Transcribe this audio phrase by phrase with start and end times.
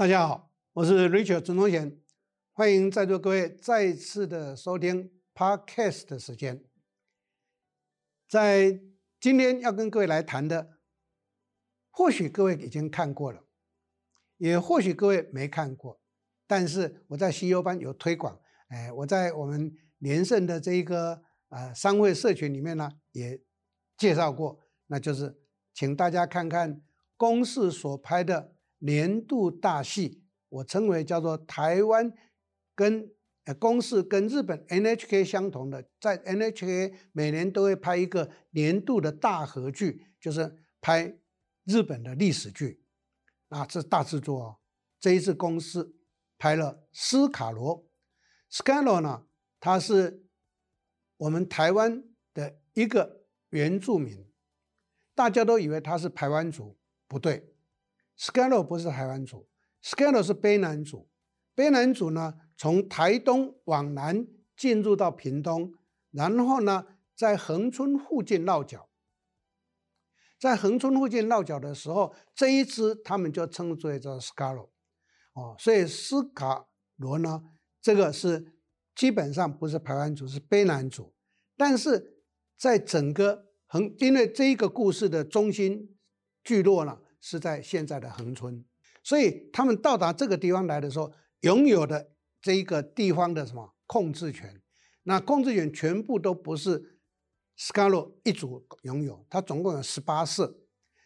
[0.00, 2.00] 大家好，我是 Richard 陈东贤，
[2.52, 6.64] 欢迎在座各位再次的收听 Podcast 的时间。
[8.26, 8.80] 在
[9.20, 10.78] 今天要跟各位来谈的，
[11.90, 13.44] 或许各位已经看过了，
[14.38, 16.00] 也或许各位没看过，
[16.46, 21.20] 但是我在 CEO 班有推广，哎，我在我们连胜的这一个
[21.50, 23.38] 呃商会社群里面呢，也
[23.98, 25.38] 介绍过，那就是
[25.74, 26.80] 请大家看看
[27.18, 28.54] 公视所拍的。
[28.80, 32.12] 年度大戏，我称为叫做台湾
[32.74, 33.10] 跟
[33.44, 41.18] 呃公视跟日本 NHK 相同的，在 NHK 每年都会拍一个年度的大合剧，就是拍
[41.64, 42.82] 日本的历史剧，
[43.48, 44.56] 啊，这是大制作哦。
[44.98, 45.96] 这一次公司
[46.36, 47.84] 拍了《斯卡罗》，
[48.50, 49.26] 斯卡罗呢，
[49.58, 50.26] 他是
[51.18, 52.02] 我们台湾
[52.34, 54.26] 的一个原住民，
[55.14, 57.54] 大家都以为他是台湾族，不对。
[58.20, 59.48] 斯卡罗不是台湾族，
[59.80, 61.08] 斯卡罗是卑南族。
[61.56, 65.72] 卑南族呢，从台东往南进入到屏东，
[66.10, 66.84] 然后呢，
[67.16, 68.90] 在恒春附近落脚。
[70.38, 74.70] 在恒春附近落脚的时候，这一支他们就称之为叫斯卡罗。
[75.32, 76.66] 哦，所以斯卡
[76.96, 77.42] 罗呢，
[77.80, 78.52] 这个是
[78.94, 81.14] 基本上不是排湾族，是卑南族。
[81.56, 82.22] 但是
[82.58, 85.96] 在整个恒，因为这一个故事的中心
[86.44, 87.00] 聚落呢。
[87.20, 88.64] 是在现在的恒春，
[89.02, 94.60] 所以他们到达这个地方来的时候，拥有的这一个地方的什么控制权？
[95.02, 96.98] 那控制权全部都不是
[97.56, 100.58] 斯卡罗一族拥有，他总共有十八社，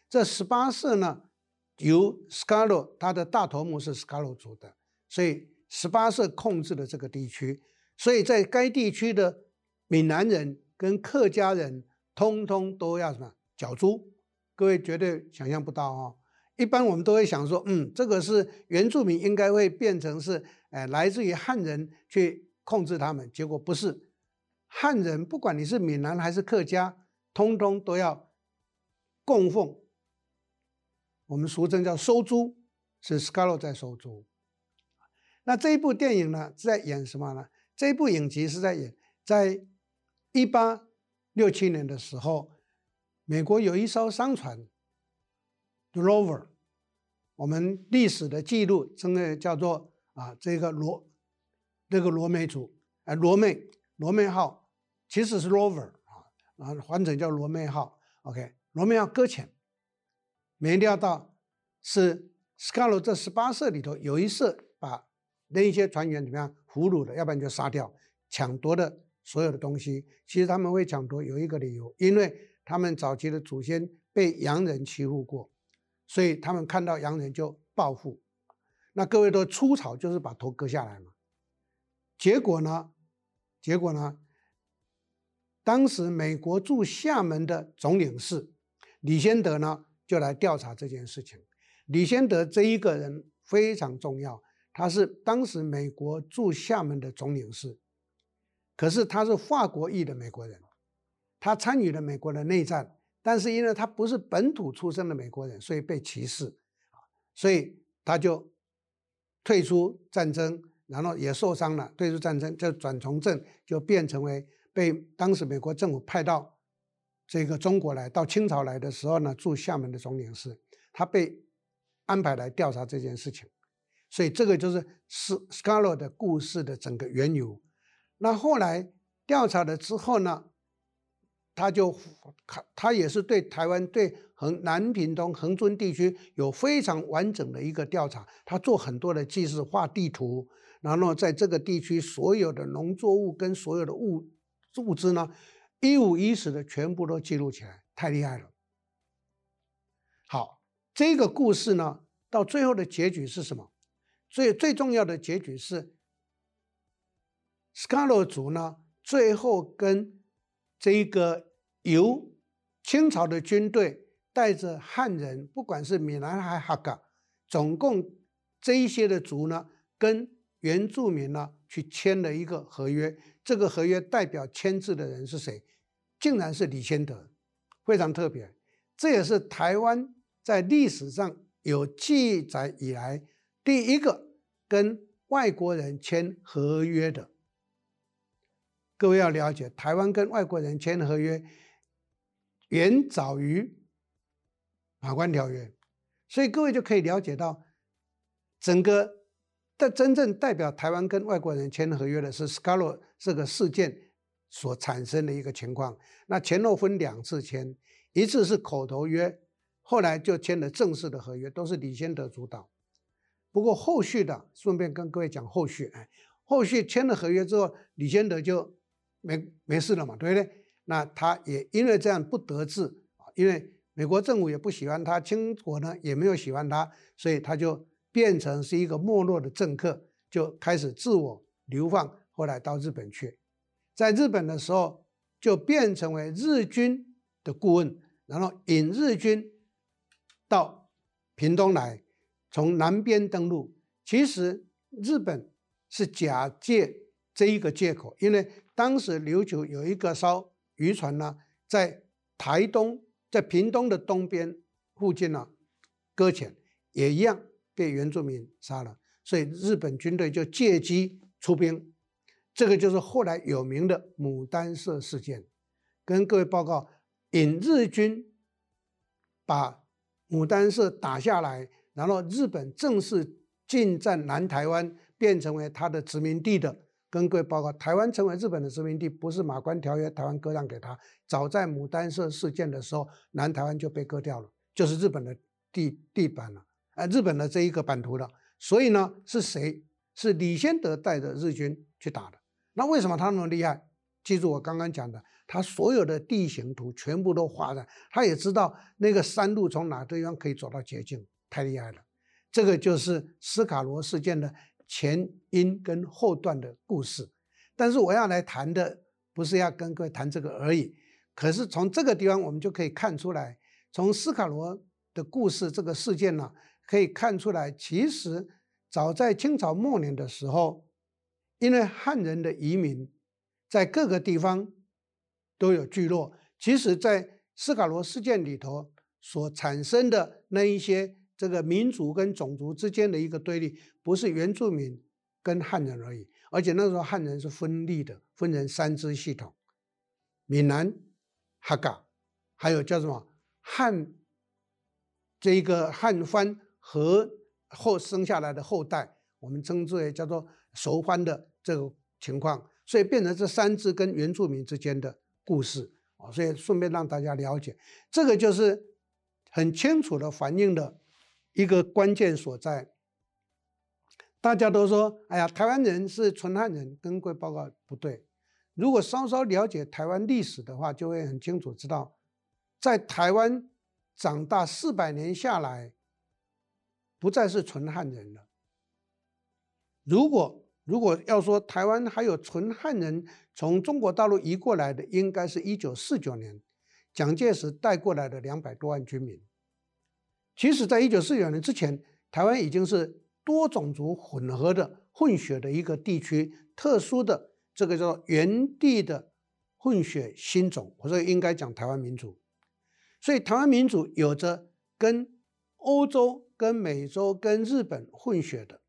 [0.09, 1.23] 这十八社呢，
[1.79, 4.77] 由斯卡罗他的大头目是斯卡罗族的，
[5.09, 7.63] 所以十八社控制了这个地区，
[7.97, 9.41] 所以在该地区的
[9.89, 14.14] 闽南人跟客家人，通通都要什么缴租。
[14.57, 16.17] 各位绝对想象不到哦，
[16.57, 24.09] 一般我们都会想说，嗯，这个是原住民应该会变成是，呃，来自于汉人去控制他们，结果不是，
[24.69, 26.97] 汉人不管你是闽南还是客家，
[27.33, 28.31] 通通都要
[29.25, 29.77] 供奉，
[31.27, 32.57] 我们俗称叫收租，
[33.01, 34.25] 是斯卡罗在收租。
[35.43, 37.49] 那这一部电影呢是在演什么呢？
[37.75, 39.67] 这一部影集是在演，在
[40.31, 40.87] 一八
[41.33, 42.54] 六七年的时候。
[43.25, 44.67] 美国有一艘商船
[45.93, 46.49] ，Rover，
[47.37, 51.09] 我们历史的记录称为叫做啊这个罗，
[51.89, 54.71] 这个罗梅族，啊罗梅罗梅号，
[55.09, 56.27] 其实是 Rover 啊，
[56.59, 59.55] 啊换成叫罗梅号，OK，罗梅号搁浅，
[60.59, 61.35] 没料到
[61.81, 65.09] 是斯卡罗这十八社里头有一社把
[65.49, 67.95] 那一些船员怎么样俘虏了，要不然就杀掉，
[68.29, 70.07] 抢夺的所有的东西。
[70.29, 72.53] 其实他们会抢夺有一个理由，因为。
[72.67, 75.53] 他们早期的祖先被洋人欺负过，
[76.07, 78.23] 所以他们看到洋人就报复。
[78.95, 81.13] 那各位都出草就是把头割下来嘛。
[82.17, 82.95] 结果呢？
[83.61, 84.19] 结果呢？
[85.63, 88.51] 当时美国驻厦门的总领事
[89.01, 91.39] 李先德呢，就来调查这件事情。
[91.85, 94.43] 李先德这一个人非常重要，
[94.73, 97.79] 他是当时美国驻厦门的总领事，
[98.77, 100.61] 可是他是法国裔的美国人。
[101.41, 106.57] 他参与了美国的内战，但是因为他不是本土出生的美国人，所以被歧视，
[107.35, 108.51] 所以他就
[109.43, 111.93] 退出战争，然后也受伤了。
[111.99, 116.59] 退出战争就转从政，就变成为被当时美国政府派到
[117.27, 120.59] 这个中国来，到清朝来的时候呢，驻厦门的总领事，
[120.95, 121.45] 他被
[122.07, 123.47] 安排来调查这件事情，
[124.09, 127.61] 所以这个就是斯斯卡洛的故事的整个缘由。
[128.19, 128.93] 那后来
[129.27, 130.45] 调查了之后呢？
[131.57, 131.97] 他就
[132.75, 140.49] 他也是对台湾对横南屏东恒春地区有非常完整的一个调查，他做很多的记事，画地图，
[140.81, 144.29] 然后在这个地区所有的农作物跟所有的物
[144.79, 145.31] 物资呢，
[145.81, 148.51] 一五一十的全部都记录起来，太厉害了。
[150.27, 150.61] 好，
[150.93, 153.71] 这个故事呢，到最后的结局是什么？
[154.29, 155.94] 最最重要的结局是，
[157.75, 160.21] 斯卡罗族呢，最后跟
[160.79, 161.49] 这个
[161.83, 162.33] 由
[162.83, 167.03] 清朝的军队带着汉人，不管是闽南还是客家，
[167.49, 168.15] 总共
[168.61, 169.69] 这一些的族呢，
[169.99, 170.31] 跟
[170.61, 173.19] 原住民呢去签了一个合约。
[173.43, 175.65] 这个合约代表签字的人是谁？
[176.21, 177.29] 竟然是李先德，
[177.85, 178.55] 非常特别。
[178.97, 183.23] 这也是台湾在历史上有记载以来
[183.65, 184.29] 第一个
[184.69, 187.34] 跟外国人签合约的。
[188.97, 191.43] 各位要了解，台湾跟外国人签合约
[192.69, 193.63] 远早于
[195.01, 195.65] 《马关条约》，
[196.29, 197.65] 所以各位就可以了解到，
[198.61, 199.27] 整个
[199.77, 204.13] 的真正代表台湾跟外国人签合约的是斯卡罗这个事件
[204.49, 205.99] 所产生的一个情况。
[206.27, 207.77] 那前后分两次签，
[208.13, 209.41] 一次是口头约，
[209.83, 212.71] 后来就签了正式的合约，都是李先德主导。
[213.51, 216.09] 不过后续的，顺便跟各位讲后续，哎，
[216.45, 218.77] 后续签了合约之后，李先德就
[219.25, 220.65] 没没事了嘛，对不对？
[220.85, 222.85] 那他也因为这样不得志
[223.17, 233.39] 啊，因为美国政府也不喜欢他，清国呢也没有喜欢他，所以他就变成是一个没落的政客，就开始自我流放，后来到日本去，
[233.95, 235.07] 在日本的时候
[235.41, 239.51] 就变成为日军的顾问，然后引日军
[240.47, 240.91] 到
[241.35, 242.03] 屏东来，
[242.51, 243.75] 从南边登陆。
[244.05, 245.51] 其实日本
[245.89, 247.04] 是假借
[247.35, 250.51] 这一个借口，因为当时琉球有一个艘。
[250.77, 251.39] 渔船呢，
[251.69, 252.03] 在
[252.37, 253.01] 台东，
[253.31, 254.59] 在屏东的东边
[254.97, 255.49] 附近呢，
[256.17, 256.57] 搁浅，
[256.91, 257.41] 也一样
[257.77, 261.95] 被原住民杀了，所以日本军队就借机出兵，
[262.53, 265.45] 这个就是后来有名的牡丹社事件。
[266.05, 266.91] 跟各位报告，
[267.31, 268.35] 引日军
[269.47, 269.85] 把
[270.29, 273.39] 牡丹社打下来，然后日本正式
[273.69, 276.84] 进占南台湾，变成为他的殖民地的。
[277.15, 280.99] 跟各位报告，台湾成为日本的殖民地，不是马关条约台湾割让给他。
[281.29, 285.37] 早在牡丹社事件的时候，南台湾就被割掉了，就是日本的
[285.71, 286.67] 地地板了，
[286.97, 288.29] 呃，日本的这一个版图了。
[288.59, 289.81] 所以呢，是谁？
[290.17, 292.39] 是李先德带着日军去打的。
[292.73, 293.87] 那为什么他那么厉害？
[294.25, 301.99] 记住我刚刚讲的，他所有的地形图全部都画了，他也知道那个山路从哪地方可以走到捷径，太厉害了。
[302.51, 304.53] 这个就是斯卡罗事件的。
[304.87, 307.31] 前因跟后段的故事，
[307.75, 309.03] 但是我要来谈的
[309.33, 310.95] 不是要跟各位谈这个而已。
[311.35, 313.59] 可是从这个地方我们就可以看出来，
[313.91, 316.53] 从斯卡罗的故事这个事件呢，
[316.87, 318.47] 可以看出来，其实
[318.91, 320.87] 早在清朝末年的时候，
[321.59, 323.11] 因为汉人的移民
[323.69, 324.71] 在各个地方
[325.59, 331.17] 都有聚落，其实在斯卡罗事件里头所产生的那一些。
[331.37, 335.03] 这个民族跟种族之间的一个对立，不是原住民
[335.43, 339.53] 跟汉人而已，而且那时候汉人是分立的，分成三支系统：
[340.47, 340.95] 闽南、
[341.61, 342.05] 客家，
[342.55, 343.27] 还有叫什么
[343.61, 344.15] 汉，
[345.41, 347.31] 这一个汉番和
[347.67, 357.77] 后生下来的后代，我们称之为叫做熟番的这个情况，所以变成这三支跟原住民之间的故事啊，所以顺便让大家了解，
[358.11, 358.85] 这个就是
[359.51, 361.01] 很清楚的反映了。
[361.55, 362.91] 一个关键所在，
[364.41, 368.27] 大家都说：“哎呀，台湾人是纯汉人。”跟各位报告不对。
[368.75, 372.17] 如果稍稍了解台湾历史的话，就会很清楚知道，
[372.81, 373.71] 在台湾
[374.15, 375.93] 长大四百年下来，
[377.19, 378.49] 不再是纯汉人了。
[380.03, 383.25] 如果如果要说台湾还有纯汉人
[383.55, 386.61] 从中国大陆移过来的，应该是一九四九年
[387.13, 389.41] 蒋介石带过来的两百多万军民。
[390.57, 399.33] 其实，在一九四九年之前，台湾已经是多种族混合的混血的一个地区，特殊的这个叫原地的
[399.77, 402.39] 混血新种，我说应该讲台湾民族。
[403.21, 405.29] 所以，台湾民族有着跟
[405.79, 408.81] 欧洲、跟美洲、跟日本混血的，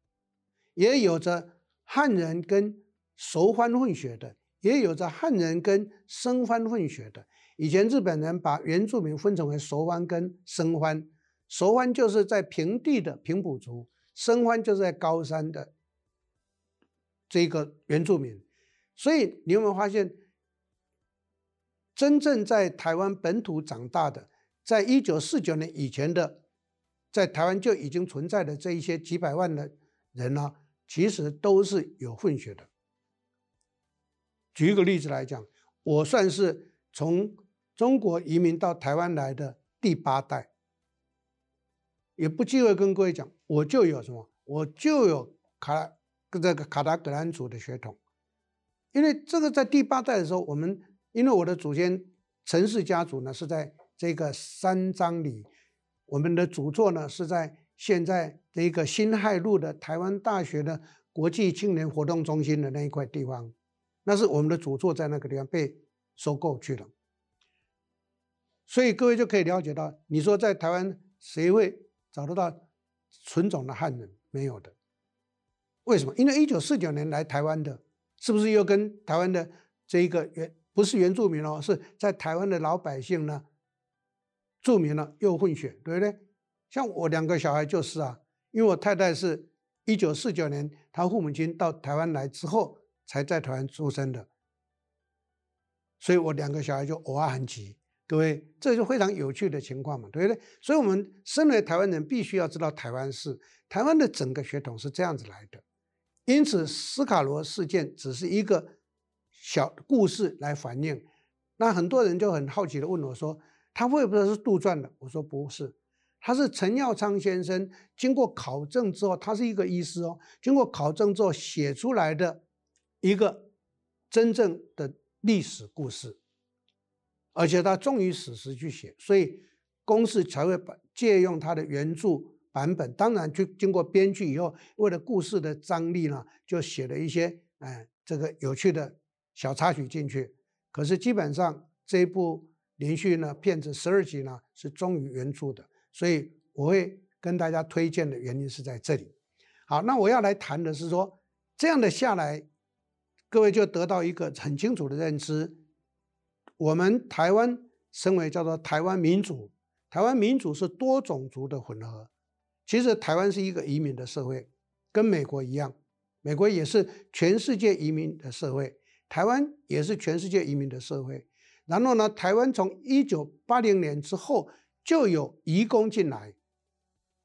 [0.75, 2.77] 也有着汉人跟
[3.15, 7.25] 熟番混血的，也有着汉人跟生番混血的。
[7.57, 11.09] 以前日本人把原住民分成为熟番跟生番。
[11.47, 15.73] 熟番就是在平地的平埔族，生番就是在高山的
[17.29, 18.43] 这个原住民，
[18.95, 20.15] 所以你有没有发现，
[21.93, 24.29] 真正在台湾本土长大的，
[24.63, 26.41] 在一九四九年以前的，
[27.11, 29.71] 在台湾就已经存在的这一些几百万的
[30.11, 30.55] 人呢、
[30.87, 32.69] 其实都是有混血的。
[34.53, 35.45] 举一个例子来讲，
[35.83, 37.35] 我算是从
[37.75, 40.54] 中国移民到台湾来的第八代。
[42.15, 45.93] 也不忌讳跟各位讲，我就有什么，我就有卡
[46.31, 47.97] 这个卡达格兰族的血统，
[48.91, 50.81] 因为这个在第八代的时候，我们
[51.11, 52.05] 因为我的祖先
[52.45, 55.45] 陈氏家族呢是在这个三张里，
[56.05, 60.81] 我们的祖座呢是在现在这个辛亥路的台湾大学的
[61.13, 63.53] 国际青年活动中心的那一块地方，
[64.03, 65.77] 那是我们的祖座在那个地方被
[66.15, 66.89] 收购去了，
[68.65, 71.84] 所以各位就可以了解到，你说在台湾谁会？
[72.15, 72.69] 找得到
[73.25, 74.73] 纯种的汉人没有的？
[75.83, 76.13] 为什么？
[76.15, 77.83] 因为一九四九年来台湾的，
[78.15, 79.51] 是不是又跟台湾的
[79.85, 83.43] 这一个原不是原住民哦，是在台湾的老百姓呢？
[84.61, 86.17] 住民了又混血，对不对？
[86.69, 89.49] 像我两个小孩就是啊，因为我太太是
[89.83, 94.29] 一九四九年她父母亲到台湾来之后，才在台湾出生的。
[95.99, 97.75] 所以我两个小孩就偶尔很急，
[98.07, 100.39] 各位，这就非常有趣的情况嘛，对不对？
[100.61, 105.63] 所以，我们身为台湾人，必须要知道台湾是台湾的整个血统是这样子来的。
[106.25, 108.77] 因此，斯卡罗事件只是一个
[109.31, 111.03] 小故事来反映。
[111.57, 113.39] 那很多人就很好奇的问我说
[113.73, 115.75] ：“他会不会是杜撰的？”我说：“不是，
[116.19, 122.43] 他是陈耀昌先生经过考证之后，他是一个医师哦，经过考证之后写出来的
[123.01, 123.49] 一个
[124.11, 124.93] 真正的。”
[125.25, 126.19] 历史故事，
[127.35, 129.43] 而且他忠于史实去写，所以
[129.83, 132.17] 公式才会把借用他的原著
[132.53, 132.91] 版本。
[132.93, 138.95] 当然，就经过编剧以后，为了故事的张力呢，就写了一些哎这个有趣的
[139.33, 140.33] 小插曲进去。
[140.71, 149.13] 可是基本上这一部连续呢片子十二集呢是忠于原著的，所以我会跟大家推荐的原因是在这里。
[149.67, 151.21] 好，那我要来谈的是说
[151.57, 152.47] 这样的下来。
[153.27, 155.57] 各位就得到一个很清楚的认知，
[156.57, 159.51] 我们台湾身为叫做台湾民主，
[159.89, 162.09] 台湾民主是多种族的混合。
[162.65, 164.49] 其实台湾是一个移民的社会，
[164.91, 165.75] 跟美国一样，
[166.21, 171.27] 美国也是全世界移民的社会，台湾也是全世界移民的社会。
[171.65, 174.49] 然后呢，台湾从一九八零年之后
[174.83, 176.33] 就有移工进来，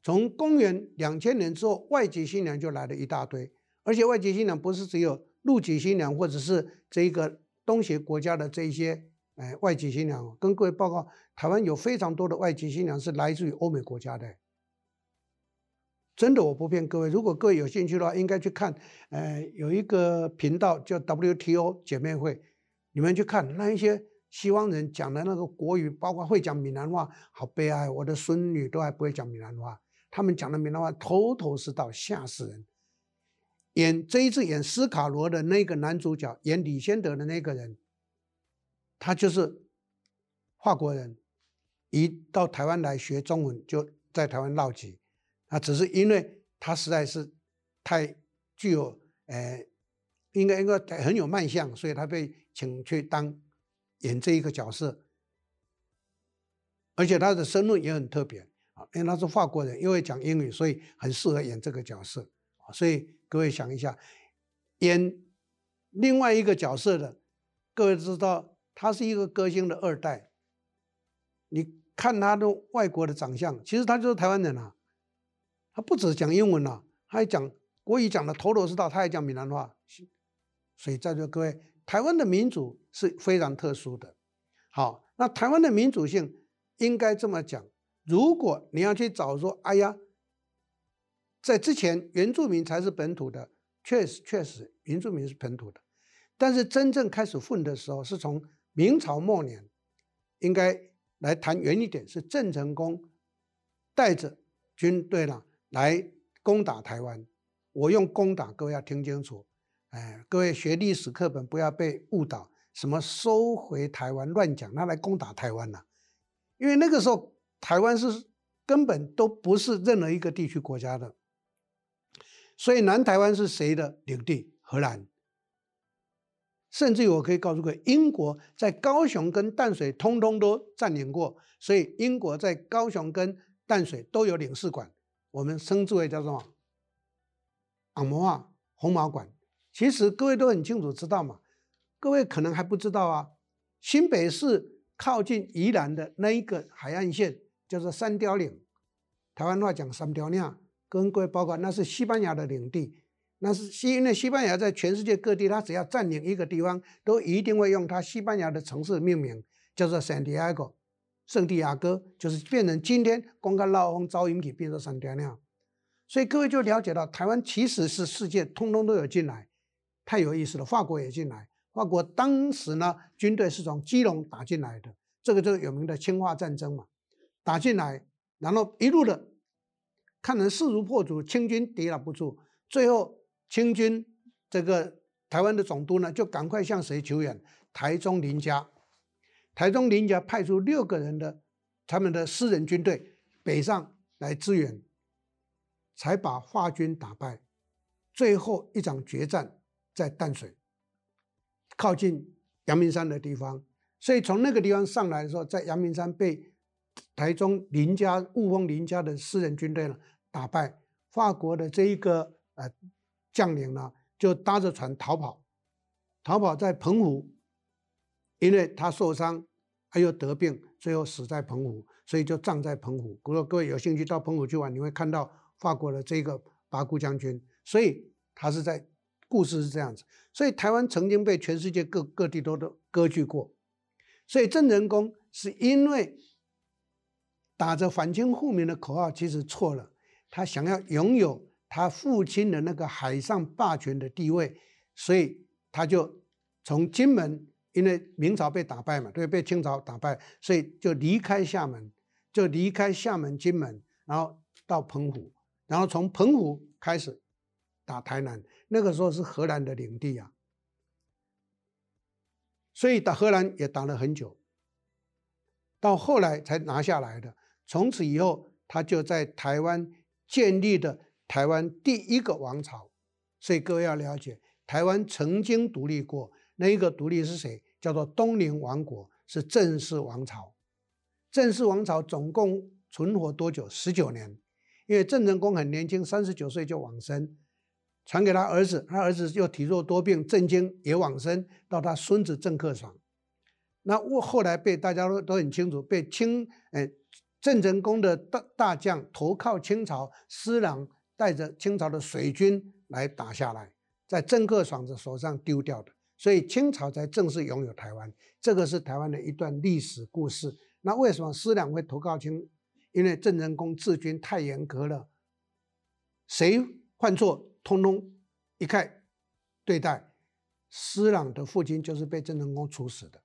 [0.03, 3.53] 从公元两千年之后，外籍新娘就来了一大堆，
[3.85, 5.27] 而且外籍新娘不是只有。
[5.43, 9.10] 陆籍新娘，或者是这一个东协国家的这一些
[9.41, 14.37] 哎外籍新娘，跟各位报告，台湾有非常多的外籍新娘是来自于欧美国家的。
[16.15, 18.75] 真的，我不骗各位，如果各位有兴趣的话，应该去看，
[19.09, 22.43] 呃，有一个频道叫 WTO 姐妹会，
[22.93, 29.81] 你们去看那一些西方人讲的那个国语，包括会讲闽南话，好悲哀，我的孙女都还不会讲闽南话，
[30.11, 32.67] 他们讲的闽南话头头是道，吓死人。
[33.75, 37.79] 演这一次演斯卡罗的那个男主角，演李先德的那个人，
[39.01, 39.61] 他就是
[40.63, 41.19] 法国人，
[41.91, 45.01] 一到台湾来学中文，就在台湾落籍。
[45.49, 47.35] 啊，只是因为他实在是
[47.83, 48.17] 太
[48.55, 49.67] 具有，呃，
[50.31, 53.37] 应该应该很有卖相，所以他被请去当
[53.99, 55.05] 演这一个角色。
[56.95, 62.31] 而且他的身份也很特别啊，因为他是法国人，又会讲英语，所以很适合演这个角色。
[62.73, 63.19] 所以。
[63.31, 63.97] 各位想一下，
[64.81, 65.23] 演
[65.91, 67.21] 另外一个角色的，
[67.73, 70.31] 各位知道他是一个歌星的二代。
[71.51, 74.75] 你看他的外国的长相，其实他就是台湾人啊。
[75.75, 77.53] 他不只讲英文啊，他还讲
[77.85, 79.77] 国语讲的头头是道，他还讲闽南话。
[80.79, 84.17] 所以在座各位，台湾的民主是非常特殊的。
[84.71, 86.41] 好，那台湾的民主性
[86.79, 87.63] 应该这么讲：
[88.05, 89.95] 如果你要去找说，哎呀。
[91.43, 93.51] 在之前，原住民才是本土的，
[93.85, 95.83] 确实确实，原住民是本土的。
[96.39, 99.69] 但是真正开始混的时候，是从明朝末年，
[100.39, 100.81] 应该
[101.19, 103.11] 来谈远一点，是郑成功
[103.95, 104.39] 带着
[104.77, 106.11] 军队呢来
[106.43, 107.27] 攻打台湾。
[107.73, 109.47] 我用攻打，各位要听清楚，
[109.91, 115.87] 哎，各位学历史课本不要被误导，什么收回台湾乱讲，他来攻打台湾了，
[116.59, 118.07] 因为那个时候台湾是
[118.65, 121.17] 根本都不是任何一个地区国家的。
[122.57, 124.55] 所以南台湾是谁的领地？
[124.61, 125.10] 荷兰。
[126.71, 133.37] 甚至于我可以告诉各位，英国在高雄跟淡水通通都占领过，所以英国在高雄跟
[133.67, 134.93] 淡水都有领事馆，
[135.33, 136.55] 我们称之为叫做什么？
[137.95, 139.33] 红毛红毛馆。
[139.73, 141.41] 其实各位都很清楚知道嘛，
[141.99, 143.31] 各位可能还不知道啊。
[143.81, 148.61] 新北市靠近宜兰的那一个海岸线叫做三貂岭，
[149.35, 150.57] 台湾话讲三雕岭。
[150.89, 153.00] 跟各位报告，那是西班牙的领地，
[153.41, 159.43] 那是西，因为西班牙在全世界各地，它只要占领一个地方，都一定会用它西班牙的城市命名，
[159.75, 160.75] 叫做圣地亚哥，
[161.27, 165.37] 圣地亚哥，就是变成今天公开闹风噪音体变成三貂岭，
[166.07, 169.49] 所以各位就了解到，台湾其实是世界通通都有进来，
[170.05, 170.65] 太有意思了。
[170.65, 176.85] 法国也进来，法国当时呢军队是从基隆打进来的，这个就是有名的侵华战争嘛，
[177.43, 178.05] 打进来，
[178.39, 179.29] 然后一路的。
[180.23, 182.37] 看人势如破竹，清军抵挡不住，
[182.69, 183.20] 最后
[183.51, 184.07] 清军
[184.49, 187.39] 这个台湾的总督呢，就赶快向谁求援？
[187.75, 188.71] 台中林家，
[189.55, 191.43] 台中林家派出六个人的
[191.87, 194.81] 他们的私人军队北上来支援，
[195.95, 197.43] 才把华军打败。
[198.15, 199.61] 最后一场决战
[199.95, 200.57] 在淡水，
[201.77, 203.63] 靠近阳明山的地方，
[203.99, 206.47] 所以从那个地方上来的时候，在阳明山被。
[207.15, 209.97] 台中林家雾峰林家的私人军队呢，
[210.31, 210.81] 打败
[211.11, 212.71] 法国的这一个呃
[213.33, 215.43] 将领呢，就搭着船逃跑，
[216.23, 217.33] 逃跑在澎湖，
[218.39, 219.47] 因为他受伤，
[219.89, 223.21] 他又得病，最后死在澎湖，所以就葬在澎湖。
[223.25, 228.89] 如果各位有兴趣到澎湖去玩，你会看到法国的这个八股将军，所以他是在
[229.29, 230.05] 故事是这样子。
[230.33, 233.55] 所以台湾曾经被全世界各各地都都割据过，
[234.27, 236.19] 所以郑成功是因为
[237.57, 239.93] 打着反清复明的口号，其实错了，
[240.29, 241.50] 他想要拥有。
[241.71, 244.61] 他父亲的那个海上霸权的地位，
[244.97, 246.21] 所以他就
[246.65, 251.93] 从金门，因为明朝被打败嘛，对，被清朝打败，所以就离开厦门，
[252.33, 255.33] 就离开厦门、金门，然后到澎湖，
[255.69, 257.23] 然后从澎湖开始
[257.85, 258.43] 打台南。
[258.67, 260.33] 那个时候是荷兰的领地啊，
[262.75, 264.37] 所以打荷兰也打了很久，
[265.79, 267.37] 到后来才拿下来的。
[267.69, 269.93] 从此以后，他就在台湾
[270.27, 270.99] 建立的。
[271.31, 272.91] 台湾第一个王朝，
[273.39, 277.63] 所以各位要了解，台湾曾经独立过，那一个独立是谁？
[277.81, 280.57] 叫做东宁王国，是郑氏王朝。
[281.31, 283.69] 郑氏王朝总共存活多久？
[283.69, 284.37] 十九年。
[284.87, 287.37] 因为郑成功很年轻，三十九岁就往生，
[288.05, 292.97] 传给他儿子，他儿子又体弱多病，郑经也往生，到他孙子郑克爽。
[293.83, 296.91] 那我后来被大家都都很清楚，被清哎
[297.41, 300.89] 郑成功的大大将投靠清朝，施琅。
[301.21, 303.71] 带着清朝的水军来打下来，
[304.09, 308.11] 在郑克爽的手上丢掉的，所以清朝才正式拥有台湾。
[308.41, 310.57] 这个是台湾的一段历史故事。
[310.81, 312.49] 那为什么施琅会投靠清？
[312.93, 315.11] 因为郑成功治军太严格了，
[316.27, 316.59] 谁
[316.99, 318.11] 犯错，通通
[318.57, 319.03] 一概
[319.63, 320.15] 对待。
[320.71, 323.21] 施琅的父亲就是被郑成功处死的，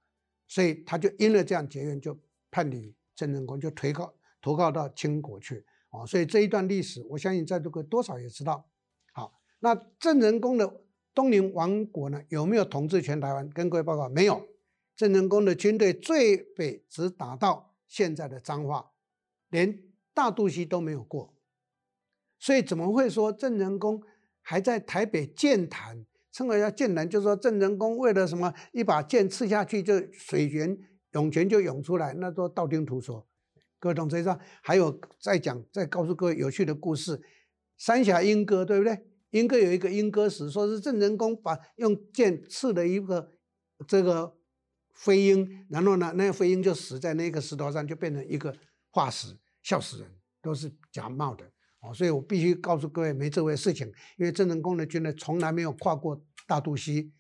[0.50, 2.20] 所以他就因为这样结怨，就
[2.52, 5.66] 叛离郑成功，就投靠投靠到清国去。
[6.00, 8.70] 啊，所以这一段历史，我相信在座各位多少也知道。
[9.14, 10.82] 好，那郑成功的
[11.14, 13.50] 东宁王国呢，有没有统治全台湾？
[13.50, 14.48] 跟各位报告，没有。
[14.96, 18.92] 郑成功的军队最北只打到现在的彰化，
[19.50, 21.34] 连大肚溪都没有过。
[22.40, 24.02] 所以怎么会说郑成功
[24.42, 26.06] 还在台北建潭？
[26.32, 30.78] 称为叫剑潭，就是说郑成功为了什么，一把剑刺下去，就水源
[31.14, 33.26] 涌泉就涌出来，那都道听途说。
[33.80, 34.38] 各位懂这意思？
[34.62, 37.22] 还有再讲，再告诉各位有趣的故事。
[37.78, 39.06] 三峡莺歌，对不对？
[39.32, 43.30] 莺歌有一个莺歌石，说是郑成功把用剑刺了一个
[43.86, 44.38] 这个
[44.94, 48.56] 飞鹰，然后呢，那个飞鹰就死在那个石头上，就变成一个
[48.92, 50.10] 化石，笑死人，
[50.42, 51.46] 都是假冒的
[51.82, 51.94] 哦。
[51.94, 53.86] 所以我必须告诉各位，没这回事情，
[54.18, 57.12] 因为郑成功的军队从来没有跨过大渡溪，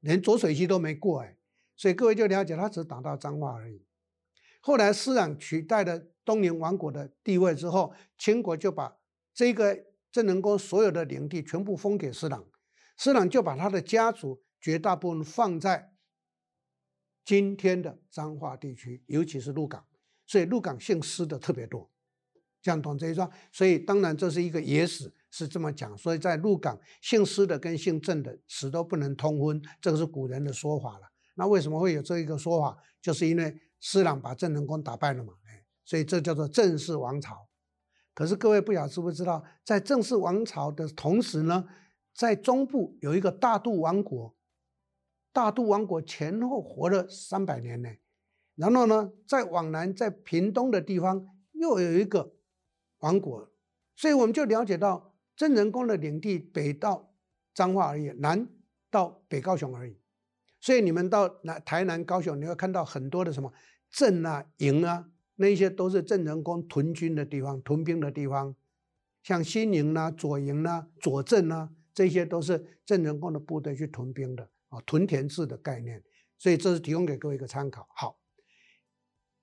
[0.00, 1.36] 连浊水溪都没过哎，
[1.76, 3.80] 所以各位就了解，他只打到彰化而已。
[4.64, 8.96] 后来施琅取代了东宁王国的地位之后，秦国就把
[9.34, 9.76] 这个
[10.12, 12.46] 郑成功所有的领地全部封给施琅，
[12.96, 15.92] 施琅就把他的家族绝大部分放在
[17.24, 19.84] 今天的彰化地区，尤其是鹿港，
[20.26, 21.90] 所以鹿港姓施的特别多，
[22.62, 23.28] 这样懂这一桩？
[23.50, 31.10] 所以当然这是一个野史，是这么讲，所以在鹿港姓施的跟姓郑的死都不能通婚，这个是古人的说法了。
[31.34, 32.78] 那为什么会有这一个说法？
[33.00, 33.60] 就是因为。
[33.84, 35.34] 施琅把郑成功打败了嘛？
[35.48, 37.48] 哎，所以这叫做郑氏王朝。
[38.14, 41.66] 可是各位不晓知不知道，在郑氏王朝的同时呢，
[42.14, 44.36] 在中部有一个大肚王国。
[45.32, 47.88] 大肚王国前后活了三百年呢。
[48.54, 52.36] 然后呢，再往南，在屏东的地方又有一个
[52.98, 53.50] 王国。
[53.96, 57.12] 所以我们就了解到，郑成功的领地北到
[57.52, 58.46] 彰化而已，南
[58.90, 60.01] 到北高雄而已。
[60.62, 63.52] 所以你们到南台南、高雄，你会看到很多的什么？
[63.90, 68.54] 镇啊，营啊，那些都是郑成功屯军的地方、屯兵的地方，
[69.24, 76.00] 像新营呐、左营呐、左镇呐，这些都是郑成功的部队去屯兵的啊，屯田制的概念。
[76.38, 77.88] 所以这是提供给各位一个参考。
[77.96, 78.20] 好，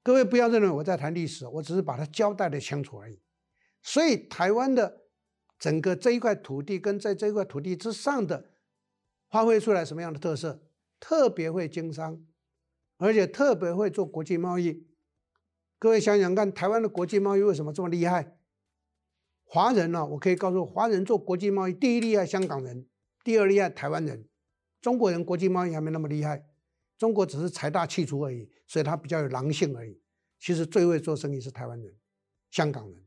[0.02, 3.20] 各位不要认为我在谈历史，我只是把它交代的清楚而已。
[3.84, 5.02] 所以台湾的
[5.60, 8.50] 整个这一块土地跟在这一块土地之上的，
[9.30, 10.62] 发挥出来什么样的特色？
[11.00, 12.26] 特别会经商。
[13.02, 14.86] 而且特别会做国际贸易，
[15.78, 18.38] 各位想想看，台湾的国际贸易为什么这么厉害？
[19.46, 22.90] 华人呢、我可以告诉华人做国际贸易，第一厉害香港人，
[23.24, 24.28] 第二厉害台湾人。
[24.82, 26.46] 中国人国际贸易还没那么厉害，
[26.98, 30.02] 中国只是财大气粗而已，所以他比较有狼性而已。
[30.38, 31.96] 其实最会做生意是台湾人、
[32.52, 33.02] 香港人，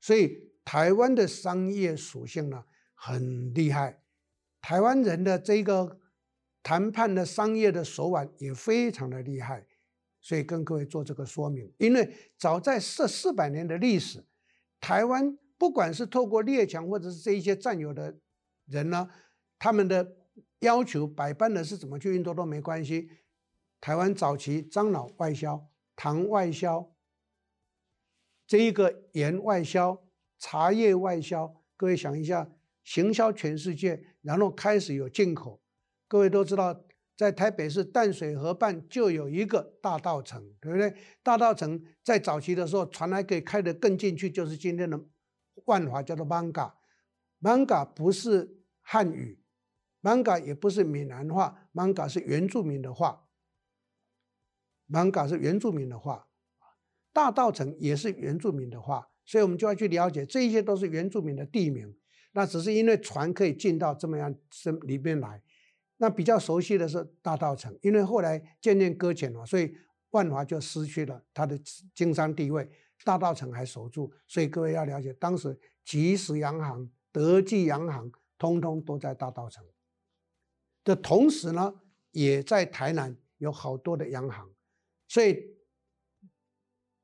[0.00, 4.02] 所以台湾的商业属性呢很厉害，
[4.60, 6.00] 台湾人的这个。
[6.64, 9.66] 谈判的商业的手腕也非常的厉害，
[10.20, 11.70] 所以跟各位做这个说明。
[11.76, 14.24] 因为早在这四百年的历史，
[14.80, 18.18] 台湾不管是透过列强或者是这一些占有的
[18.64, 19.10] 人呢，
[19.58, 20.16] 他们的
[20.60, 23.10] 要求百般的是怎么去运作都没关系。
[23.78, 26.90] 台湾早期樟脑外销、糖外销，
[28.46, 30.02] 这一个盐外销、
[30.38, 32.50] 茶叶外销，各位想一下，
[32.82, 35.60] 行销全世界，然后开始有进口。
[36.14, 36.84] 各位都知道。
[37.16, 40.94] 在台北市淡水河畔就有一个大道城，对不对？
[41.22, 45.00] 大道城在早期的时候，船还可以开得更进去，就是今天的
[45.64, 46.72] 万华，叫做 Manga。
[47.40, 49.40] Manga 不是汉语
[50.02, 53.28] ，Manga 也不是闽南话，Manga 是原住民的话。
[54.88, 56.28] Manga 是原住民的话，
[57.12, 61.96] 大道城也是原住民的话，所以我们就要去了解，这一些都是原住民的地名。
[62.32, 65.40] 那只是因为船可以进到这么样这里边来。
[65.98, 69.76] 那比较熟悉的是大稻埕，因为后来渐渐搁浅了，所以
[70.10, 71.58] 万华就失去了它的
[71.94, 72.68] 经商地位，
[73.04, 74.12] 大稻埕还守住。
[74.26, 79.60] 所以各位要了解，当时吉时洋行、德记洋行，通通都在大稻埕。
[80.82, 81.74] 的同时呢，
[82.10, 84.50] 也在台南有好多的洋行。
[85.06, 85.56] 所以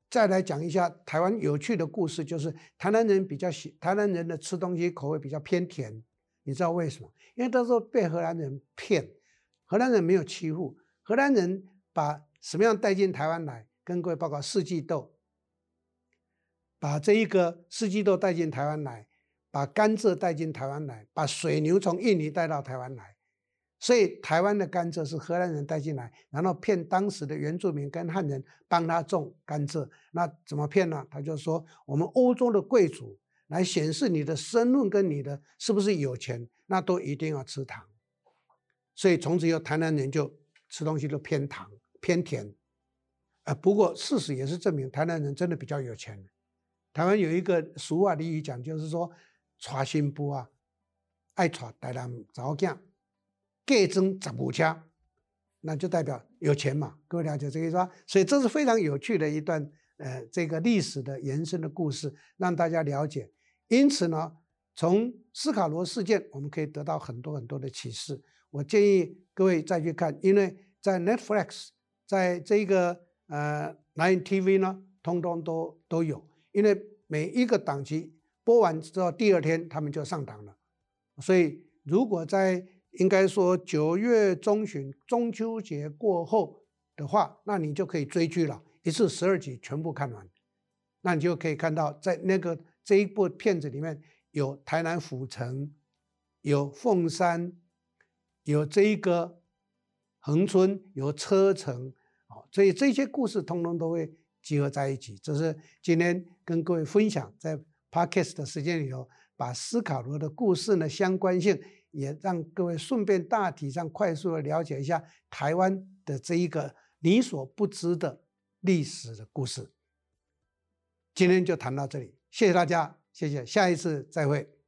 [0.09, 6.03] 再来讲一下台湾有趣的故事，就是台南人比较喜，台南人的吃东西口味比较偏甜。
[6.43, 7.11] 你知道为什么？
[7.35, 9.09] 因为那时候被荷兰人骗，
[9.65, 13.67] 荷兰人没有欺负，荷兰人把什么样带进台湾来？
[13.83, 15.15] 跟各位报告，四季豆，
[16.79, 19.07] 把这一个四季豆带进台湾来，
[19.49, 23.15] 把甘蔗带进台湾来，把水牛从印尼带到台湾来，
[23.79, 29.89] 所以台湾的甘蔗是荷兰人带进来，然后骗当时的原住民跟汉人帮他种甘蔗。
[30.11, 31.05] 那怎么骗呢？
[31.09, 33.17] 他就说我们欧洲的贵族。
[33.51, 37.85] 来显示你的身份跟你的是不是有钱，那都一定要吃糖，
[38.95, 40.33] 所以从此以后台南人就
[40.69, 42.55] 吃东西都偏糖偏甜，
[43.43, 46.25] 呃，不过事实也是证明台南人真的比较有钱。
[46.93, 49.11] 台湾有一个俗话俚语讲，就是说
[49.59, 50.49] “娶新妇啊，
[51.33, 52.81] 爱娶台南早嫁，
[53.65, 54.83] 嫁妆十五车”，
[55.59, 56.97] 那就代表有钱嘛。
[57.09, 57.91] 各位了解这个意思吧？
[58.07, 63.29] 所以这是非常有趣的一段呃这个历史的延伸的故事，让大家了解。
[63.71, 64.33] 因此呢，
[64.75, 68.21] 从斯卡罗事件，我们可以得到很多很多的启示。
[68.49, 71.69] 我建议各位再去看，因为在 Netflix，
[72.05, 76.27] 在这个呃 Line TV 呢，通通都都有。
[76.51, 80.57] 因为每一个档期播完之后，第二天他们就上档了。
[81.21, 82.67] 所以如果在
[82.99, 86.65] 应该说九月中旬中秋节过后
[86.97, 90.29] 的话，那你就可以追剧了，一次十二集全部看完，
[91.03, 92.59] 那你就可以看到在那个。
[92.83, 95.73] 这一部片子里面有台南府城，
[96.41, 97.53] 有凤山，
[98.43, 99.41] 有这一个
[100.19, 101.93] 恒春，有车城，
[102.27, 105.15] 啊，所以这些故事通通都会集合在一起。
[105.17, 107.59] 这是今天跟各位分享，在
[107.91, 118.23] Podcast 的时间里头，把斯卡罗的故事呢相关性，也让各位顺便大体上快速的了解一下台湾的这一个你所不知的
[118.61, 119.71] 历史的故事。
[121.13, 122.20] 今天就谈到这里。
[122.31, 124.60] 谢谢大家，谢谢，下一次再会。